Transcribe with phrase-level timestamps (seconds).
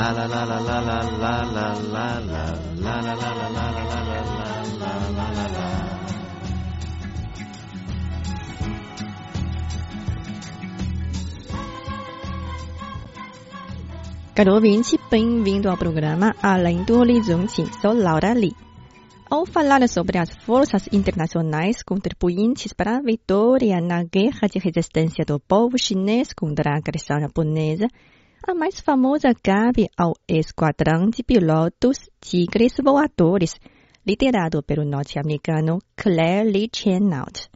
[0.00, 4.10] La la la la la la la la la la la la la la la
[14.34, 17.66] Caro ouvinte, bem-vindo ao programa Além do Horizonte.
[17.82, 18.56] Sou Laura Lee.
[19.30, 25.38] Ao falar sobre as forças internacionais contribuintes para a vitória na guerra de resistência do
[25.38, 27.86] povo chinês contra a agressão japonesa,
[28.47, 33.55] a mais famosa cabe ao Esquadrão de Pilotos Tigres Voadores,
[34.05, 37.49] liderado pelo norte-americano Claire Lee Chennault.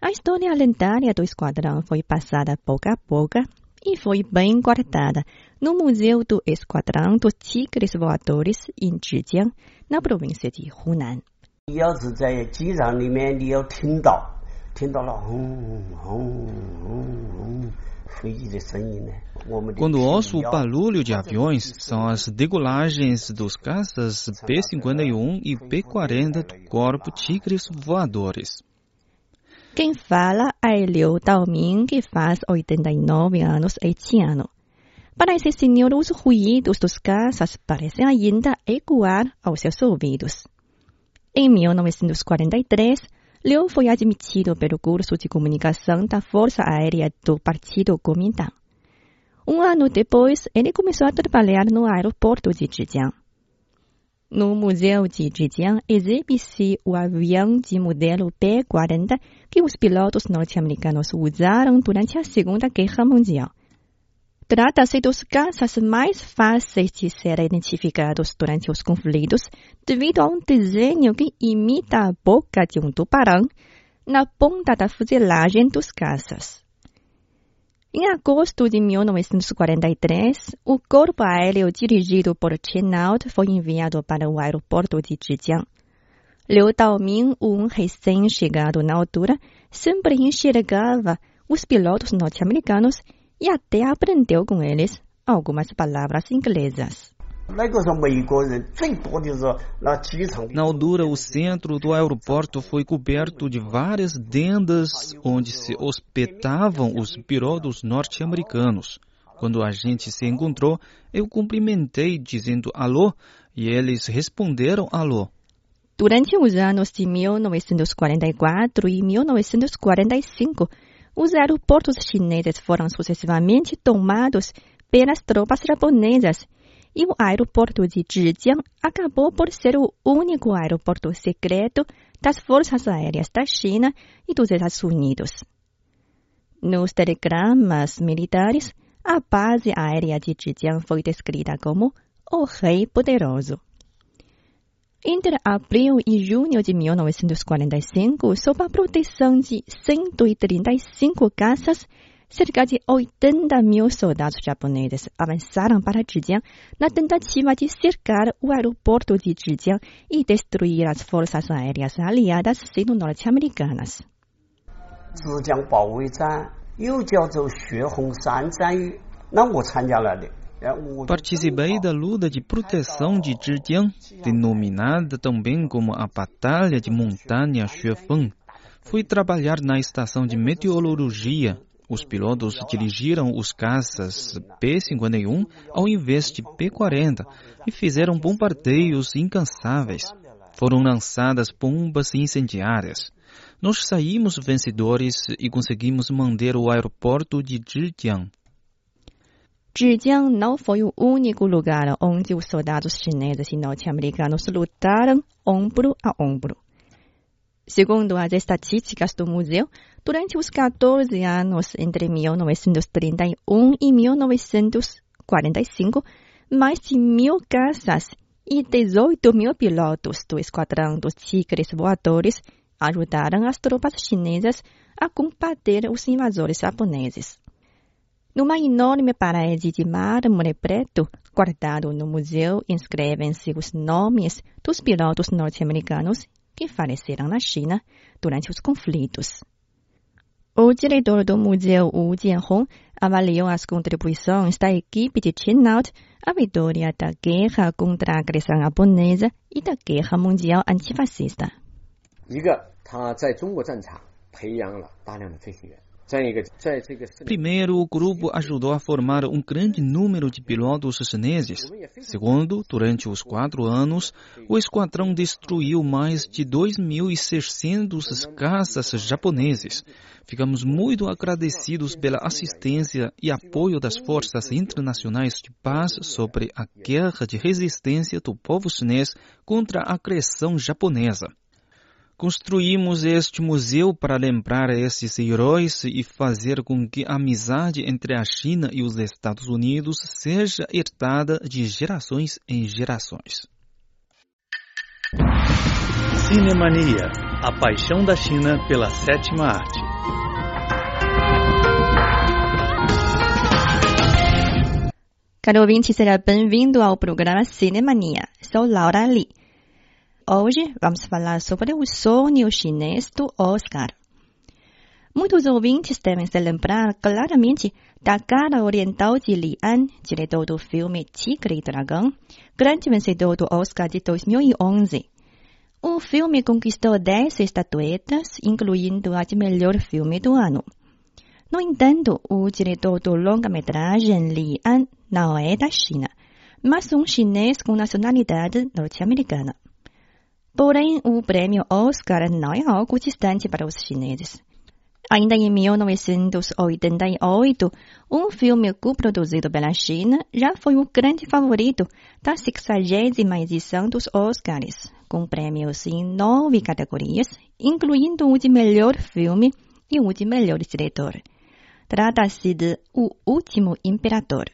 [0.00, 3.38] A história lendária do esquadrão foi passada pouco a pouco
[3.84, 5.22] e foi bem guardada
[5.60, 9.52] no Museu do Esquadrão dos Tigres Voadores em Zhejiang,
[9.90, 11.20] na província de Hunan.
[11.66, 14.40] 你要是在机场里面，你要听到
[14.74, 16.48] 听到了轰轰
[16.82, 16.96] 轰
[17.36, 17.72] 轰
[19.77, 26.69] Quando ouço o palulho de aviões, são as degolagens dos caças B-51 e B-40 do
[26.69, 28.63] corpo Tigres voadores.
[29.75, 34.49] Quem fala é Liu Daoming, que faz 89 anos este ano.
[35.17, 40.47] Para esse senhor, os ruídos dos caças parecem ainda ecoar aos seus ouvidos.
[41.35, 43.01] Em 1943,
[43.47, 48.51] Liu foi admitido pelo curso de comunicação da Força Aérea do Partido Kuomintang.
[49.47, 53.13] Um ano depois, ele começou a trabalhar no aeroporto de Zhejiang.
[54.31, 61.79] No Museu de Zhejiang exibe-se o avião de modelo P-40 que os pilotos norte-americanos usaram
[61.79, 63.51] durante a Segunda Guerra Mundial.
[64.47, 69.49] Trata-se dos caças mais fáceis de serem identificados durante os conflitos
[69.85, 73.41] devido a um desenho que imita a boca de um tubarão
[74.05, 76.63] na ponta da fuselagem dos caças.
[77.91, 85.01] Em agosto de 1943, o corpo aéreo dirigido por Chennault foi enviado para o aeroporto
[85.01, 85.65] de Zhejiang.
[86.47, 89.39] Liu Daoming, um recém-chegado na altura,
[89.71, 91.17] sempre enxergava
[91.49, 93.01] os pilotos norte-americanos
[93.39, 97.13] e até aprendeu com eles algumas palavras inglesas.
[100.51, 107.15] Na altura, o centro do aeroporto foi coberto de várias dendas onde se hospedavam os
[107.17, 108.99] pirodos norte-americanos.
[109.37, 110.79] Quando a gente se encontrou,
[111.13, 113.13] eu cumprimentei dizendo alô
[113.55, 115.29] e eles responderam alô.
[115.97, 120.67] Durante os anos de 1944 e 1945,
[121.15, 124.51] os aeroportos chineses foram sucessivamente tomados
[124.91, 126.47] pelas tropas japonesas
[126.95, 131.85] e o aeroporto de Zhejiang acabou por ser o único aeroporto secreto
[132.21, 133.93] das forças aéreas da China
[134.27, 135.43] e dos Estados Unidos.
[136.61, 141.93] Nos telegramas militares, a base aérea de Zhejiang foi descrita como
[142.31, 143.59] o Rei Poderoso.
[145.04, 151.86] Entre abril e junho de 1945, sob a proteção de 135 caças,
[152.28, 156.42] cerca de 80 mil soldados japoneses avançaram para Zhejiang
[156.78, 164.02] na tentativa de cercar o aeroporto de Zhejiang e destruir as forças aéreas aliadas sino-norte-americanas.
[165.12, 169.00] 自江保卫战，又叫做血红山战役。
[169.32, 170.43] 那我参加了的，哎，我就
[171.07, 173.93] Participei da luta de proteção de Zhejiang,
[174.23, 178.31] denominada também como a Batalha de Montanha Xuefeng.
[178.81, 181.59] Fui trabalhar na estação de meteorologia.
[181.89, 187.25] Os pilotos dirigiram os caças P-51 ao invés de P-40
[187.67, 190.05] e fizeram bombardeios incansáveis.
[190.53, 193.11] Foram lançadas bombas incendiárias.
[193.61, 198.31] Nós saímos vencedores e conseguimos manter o aeroporto de Zhejiang.
[199.77, 206.15] Zhejiang não foi o único lugar onde os soldados chineses e norte-americanos lutaram ombro a
[206.17, 206.55] ombro.
[207.67, 209.67] Segundo as estatísticas do museu,
[210.05, 216.05] durante os 14 anos entre 1931 e 1945,
[216.49, 218.11] mais de mil caças
[218.49, 222.41] e 18 mil pilotos do Esquadrão dos Tigres Voadores
[222.79, 224.63] ajudaram as tropas chinesas
[224.97, 227.43] a combater os invasores japoneses.
[228.34, 236.28] Numa enorme parede de mármore preto, guardado no museu inscrevem-se os nomes dos pilotos norte-americanos
[236.54, 237.82] que faleceram na China
[238.20, 239.42] durante os conflitos.
[240.54, 242.66] O diretor do museu, Wu Jianhong,
[243.00, 245.90] avaliou as contribuições da equipe de Chinnaut
[246.24, 251.50] à vitória da guerra contra a agressão japonesa e da guerra mundial antifascista.
[252.28, 254.00] 一个，他在中国战场
[254.30, 255.78] 培养了大量的飞行员。
[257.23, 261.61] Primeiro, o grupo ajudou a formar um grande número de pilotos chineses.
[262.01, 264.13] Segundo, durante os quatro anos,
[264.47, 269.83] o esquadrão destruiu mais de 2.600 caças japoneses.
[270.27, 277.25] Ficamos muito agradecidos pela assistência e apoio das forças internacionais de paz sobre a guerra
[277.27, 281.27] de resistência do povo chinês contra a agressão japonesa.
[282.17, 288.23] Construímos este museu para lembrar esses heróis e fazer com que a amizade entre a
[288.23, 293.45] China e os Estados Unidos seja herdada de gerações em gerações.
[296.29, 297.11] Cinemania,
[297.43, 299.79] a paixão da China pela sétima arte.
[305.41, 308.29] Caro ouvinte, será bem-vindo ao programa Cinemania.
[308.41, 309.34] Sou Laura Lee.
[310.27, 313.89] Hoje vamos falar sobre o sonho chinês do Oscar.
[315.13, 321.05] Muitos ouvintes devem se lembrar claramente da cara oriental de Li An, diretor do filme
[321.05, 322.11] Tigre e Dragão,
[322.57, 325.05] grande vencedor do Oscar de 2011.
[325.79, 330.63] O filme conquistou 10 estatuetas, incluindo a de melhor filme do ano.
[331.51, 336.09] No entanto, o diretor do longa-metragem Li An não é da China,
[336.63, 339.55] mas um chinês com nacionalidade norte-americana.
[340.55, 344.41] Porém, o prêmio Oscar não é algo distante para os chineses.
[345.11, 347.69] Ainda em 1988,
[348.09, 351.85] um filme co-produzido pela China já foi o grande favorito
[352.23, 359.51] da 60 edição dos Oscars, com prêmios em nove categorias, incluindo o de melhor filme
[359.91, 361.21] e o de melhor diretor.
[361.87, 364.45] Trata-se de O Último Imperador.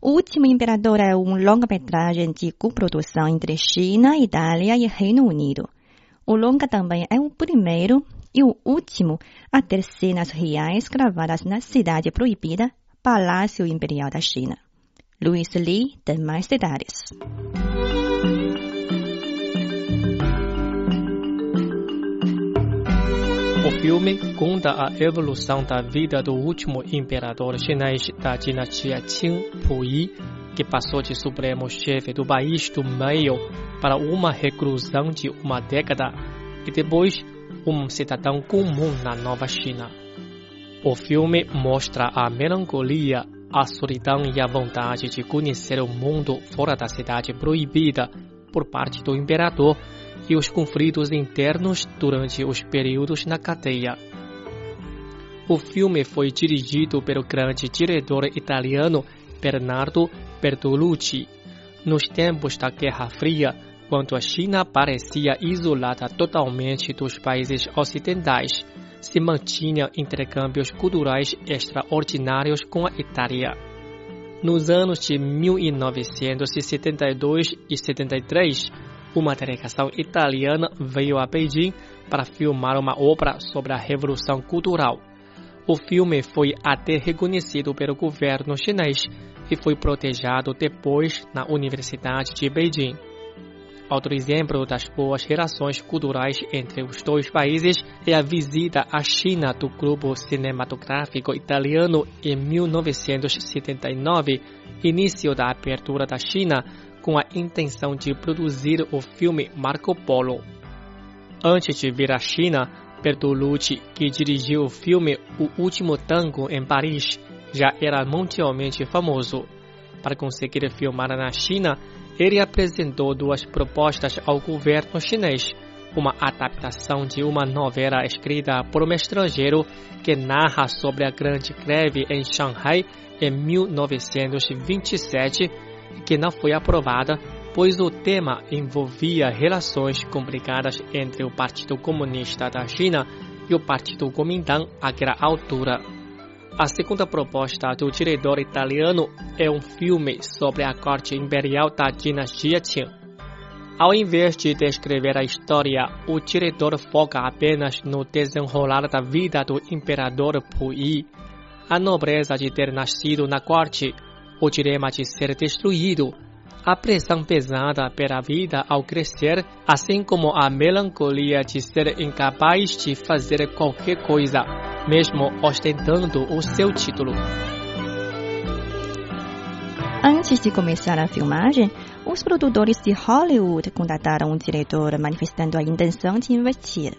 [0.00, 5.68] O Último Imperador é um longa-metragem de coprodução entre China, Itália e Reino Unido.
[6.26, 8.04] O longa também é o primeiro
[8.34, 9.18] e o último
[9.50, 12.70] a ter cenas reais gravadas na Cidade Proibida,
[13.02, 14.58] Palácio Imperial da China.
[15.22, 16.92] Luiz Lee tem mais detalhes.
[23.66, 30.14] O filme conta a evolução da vida do último imperador chinês da dinastia Qing, Puyi,
[30.54, 33.34] que passou de supremo chefe do país do meio
[33.82, 36.14] para uma reclusão de uma década
[36.64, 37.16] e depois
[37.66, 39.90] um cidadão comum na Nova China.
[40.84, 46.76] O filme mostra a melancolia, a solidão e a vontade de conhecer o mundo fora
[46.76, 48.08] da cidade proibida
[48.52, 49.76] por parte do imperador
[50.28, 53.96] e os conflitos internos durante os períodos na cadeia.
[55.48, 59.04] O filme foi dirigido pelo grande diretor italiano
[59.40, 60.10] Bernardo
[60.42, 61.28] Bertolucci.
[61.84, 63.54] Nos tempos da Guerra Fria,
[63.88, 68.66] quando a China parecia isolada totalmente dos países ocidentais,
[69.00, 73.52] se mantinham intercâmbios culturais extraordinários com a Itália.
[74.42, 78.72] Nos anos de 1972 e 73,
[79.16, 81.72] uma delegação italiana veio a Beijing
[82.10, 85.00] para filmar uma obra sobre a Revolução Cultural.
[85.66, 89.02] O filme foi até reconhecido pelo governo chinês
[89.50, 92.94] e foi protegido depois na Universidade de Beijing.
[93.88, 99.52] Outro exemplo das boas relações culturais entre os dois países é a visita à China
[99.52, 104.42] do grupo cinematográfico italiano em 1979,
[104.82, 106.62] início da abertura da China
[107.06, 110.42] com a intenção de produzir o filme Marco Polo.
[111.44, 112.68] Antes de vir à China,
[113.00, 117.16] Bertolucci, que dirigiu o filme O Último Tango em Paris,
[117.54, 119.46] já era mundialmente famoso.
[120.02, 121.78] Para conseguir filmar na China,
[122.18, 125.54] ele apresentou duas propostas ao governo chinês.
[125.96, 129.64] Uma adaptação de uma novela escrita por um estrangeiro
[130.02, 132.84] que narra sobre a grande greve em Shanghai
[133.20, 135.48] em 1927
[136.04, 137.18] que não foi aprovada,
[137.54, 143.06] pois o tema envolvia relações complicadas entre o Partido Comunista da China
[143.48, 145.80] e o Partido Kuomintang àquela altura.
[146.58, 152.60] A segunda proposta do diretor italiano é um filme sobre a corte imperial da dinastia
[152.60, 152.90] Qing.
[153.78, 159.60] Ao invés de descrever a história, o diretor foca apenas no desenrolar da vida do
[159.70, 161.04] imperador Puyi.
[161.68, 163.94] A nobreza de ter nascido na corte
[164.40, 166.12] o dilema de ser destruído,
[166.64, 172.96] a pressão pesada pela vida ao crescer, assim como a melancolia de ser incapaz de
[172.96, 174.40] fazer qualquer coisa,
[174.88, 177.12] mesmo ostentando o seu título.
[180.02, 181.70] Antes de começar a filmagem,
[182.04, 186.94] os produtores de Hollywood contataram o diretor manifestando a intenção de investir.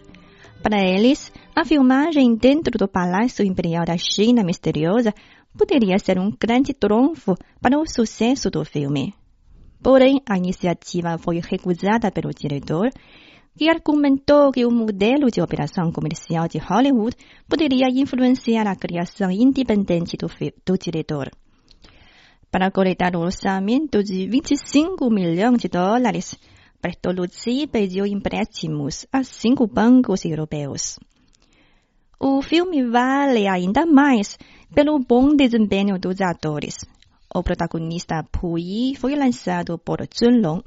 [0.61, 5.13] Para eles, a filmagem dentro do Palácio Imperial da China Misteriosa
[5.55, 9.13] poderia ser um grande trunfo para o sucesso do filme.
[9.81, 12.89] Porém, a iniciativa foi recusada pelo diretor,
[13.57, 17.15] que argumentou que o modelo de operação comercial de Hollywood
[17.47, 20.27] poderia influenciar a criação independente do,
[20.65, 21.31] do diretor.
[22.51, 26.37] Para coletar o orçamento de 25 milhões de dólares,
[26.81, 30.97] Bertolucci pediu empréstimos a cinco bancos europeus.
[32.19, 34.39] O filme vale ainda mais
[34.73, 36.83] pelo bom desempenho dos atores.
[37.33, 40.63] O protagonista Puyi foi lançado por Zunlong.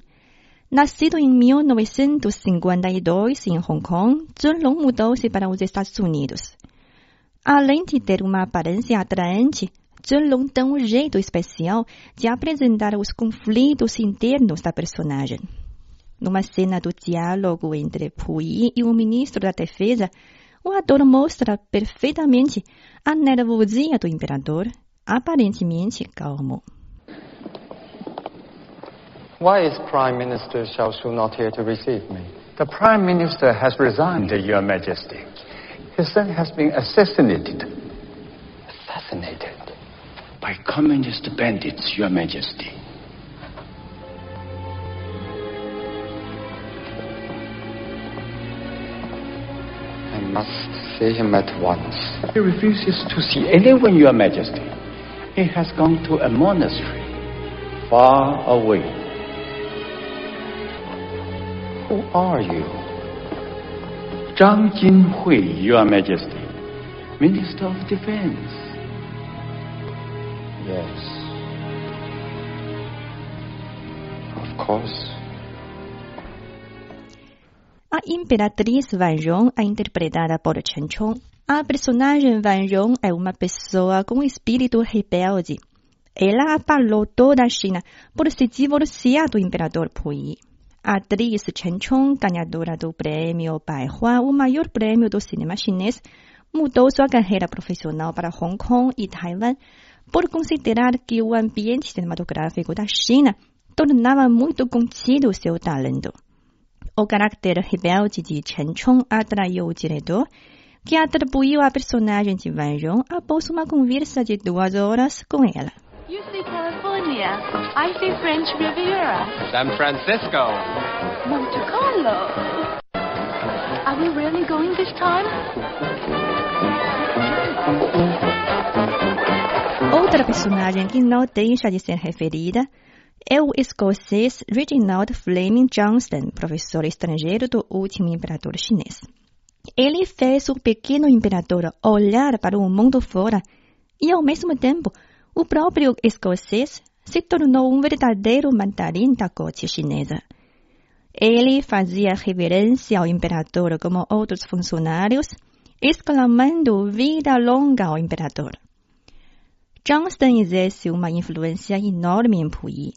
[0.70, 6.56] Nascido em 1952 em Hong Kong, Zunlong mudou-se para os Estados Unidos.
[7.44, 9.72] Além de ter uma aparência atraente,
[10.08, 15.40] Zunlong tem um jeito especial de apresentar os conflitos internos da personagem.
[16.20, 20.08] Numa cena do diálogo entre Puyi e o ministro da Defesa,
[20.64, 22.62] o ator mostra perfeitamente
[23.04, 24.66] a nervosia do imperador,
[25.06, 26.62] aparentemente calmo.
[29.40, 32.20] Why is Prime Minister Xiaoshu not here to receive me?
[32.58, 35.24] The Prime Minister has resigned, Your Majesty.
[35.96, 37.64] His son has been assassinated.
[38.68, 39.56] Assassinated?
[40.42, 42.70] By communist bandits, Your Majesty.
[50.20, 51.96] I must see him at once.
[52.34, 54.60] He refuses to see anyone, Your Majesty.
[55.34, 57.00] He has gone to a monastery
[57.88, 58.82] far away.
[61.88, 62.64] Who are you?
[64.36, 66.44] Zhang Jinhui, Your Majesty,
[67.18, 68.52] Minister of Defense.
[70.68, 71.00] Yes.
[74.36, 75.09] Of course.
[78.00, 81.20] A Imperatriz Vanjong é interpretada por Chen Chong.
[81.46, 85.58] A personagem Vanjong é uma pessoa com espírito rebelde.
[86.14, 87.82] Ela abalou toda a China
[88.16, 90.38] por se divorciar do imperador Puyi.
[90.82, 96.00] A atriz Chen Chong, ganhadora do prêmio Baihua, o maior prêmio do cinema chinês,
[96.54, 99.56] mudou sua carreira profissional para Hong Kong e Taiwan
[100.10, 103.36] por considerar que o ambiente cinematográfico da China
[103.76, 106.10] tornava muito contido seu talento.
[107.00, 110.28] O caráter rebelde de Chen Chong atraiu o diretor,
[110.84, 115.72] que atribuiu a personagem de Van Zhong após uma conversa de duas horas com ela.
[116.10, 117.40] You see California.
[117.74, 119.24] I see French Riviera.
[119.50, 120.44] San Francisco.
[121.26, 122.28] Monte Carlo.
[123.86, 125.24] Are we really going this time?
[129.90, 132.68] Outra personagem que não deixa de ser referida
[133.28, 139.00] é o escocês Reginald Fleming Johnston, professor estrangeiro do último imperador chinês.
[139.76, 143.42] Ele fez o pequeno imperador olhar para o mundo fora
[144.00, 144.90] e, ao mesmo tempo,
[145.34, 150.22] o próprio escocês se tornou um verdadeiro mandarim da corte chinesa.
[151.12, 155.28] Ele fazia reverência ao imperador como outros funcionários,
[155.82, 158.52] exclamando vida longa ao imperador.
[159.84, 162.92] Johnston exerce uma influência enorme em Puyi.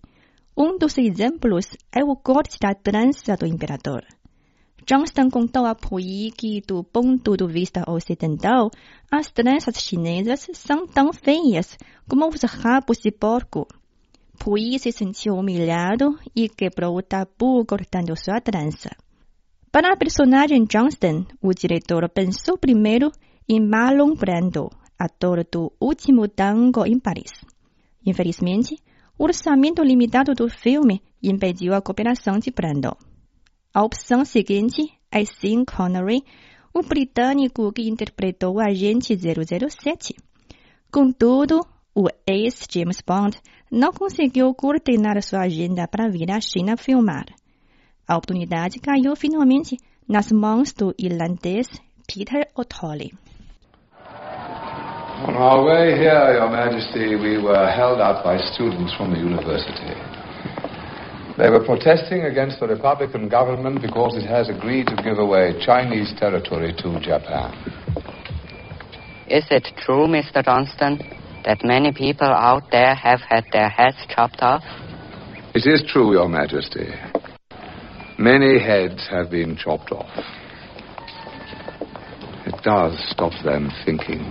[0.56, 4.06] Um dos exemplos é o corte da trança do imperador.
[4.86, 8.70] Johnston contou a Puyi que, do ponto de vista ocidental,
[9.10, 11.76] as tranças chinesas são tão feias
[12.08, 13.68] como os rabos de porco.
[14.38, 18.92] Puyi se sentiu humilhado e quebrou o tabu cortando sua trança.
[19.72, 23.12] Para a personagem Johnston, o diretor pensou primeiro
[23.50, 24.70] em Marlon Brando,
[25.00, 27.32] ator do Último Tango em Paris.
[28.06, 28.76] Infelizmente,
[29.18, 32.96] o orçamento limitado do filme impediu a cooperação de Brando.
[33.74, 36.24] A opção seguinte é Sean Connery,
[36.74, 40.16] o britânico que interpretou o agente 007.
[40.92, 41.66] Contudo,
[41.96, 43.40] o ex-James Bond
[43.72, 47.26] não conseguiu coordenar sua agenda para vir à China filmar.
[48.08, 49.78] A oportunidade caiu finalmente
[50.08, 51.68] nas mãos do irlandês
[52.08, 53.14] Peter O'Toole.
[55.24, 59.96] On our way here, Your Majesty, we were held up by students from the university.
[61.38, 66.14] They were protesting against the Republican government because it has agreed to give away Chinese
[66.20, 67.52] territory to Japan.
[69.28, 70.44] Is it true, Mr.
[70.44, 71.00] Johnston?
[71.46, 74.64] that many people out there have had their heads chopped off?
[75.54, 76.88] It is true, Your Majesty.
[78.18, 80.12] Many heads have been chopped off.
[82.46, 84.22] It does stop them thinking.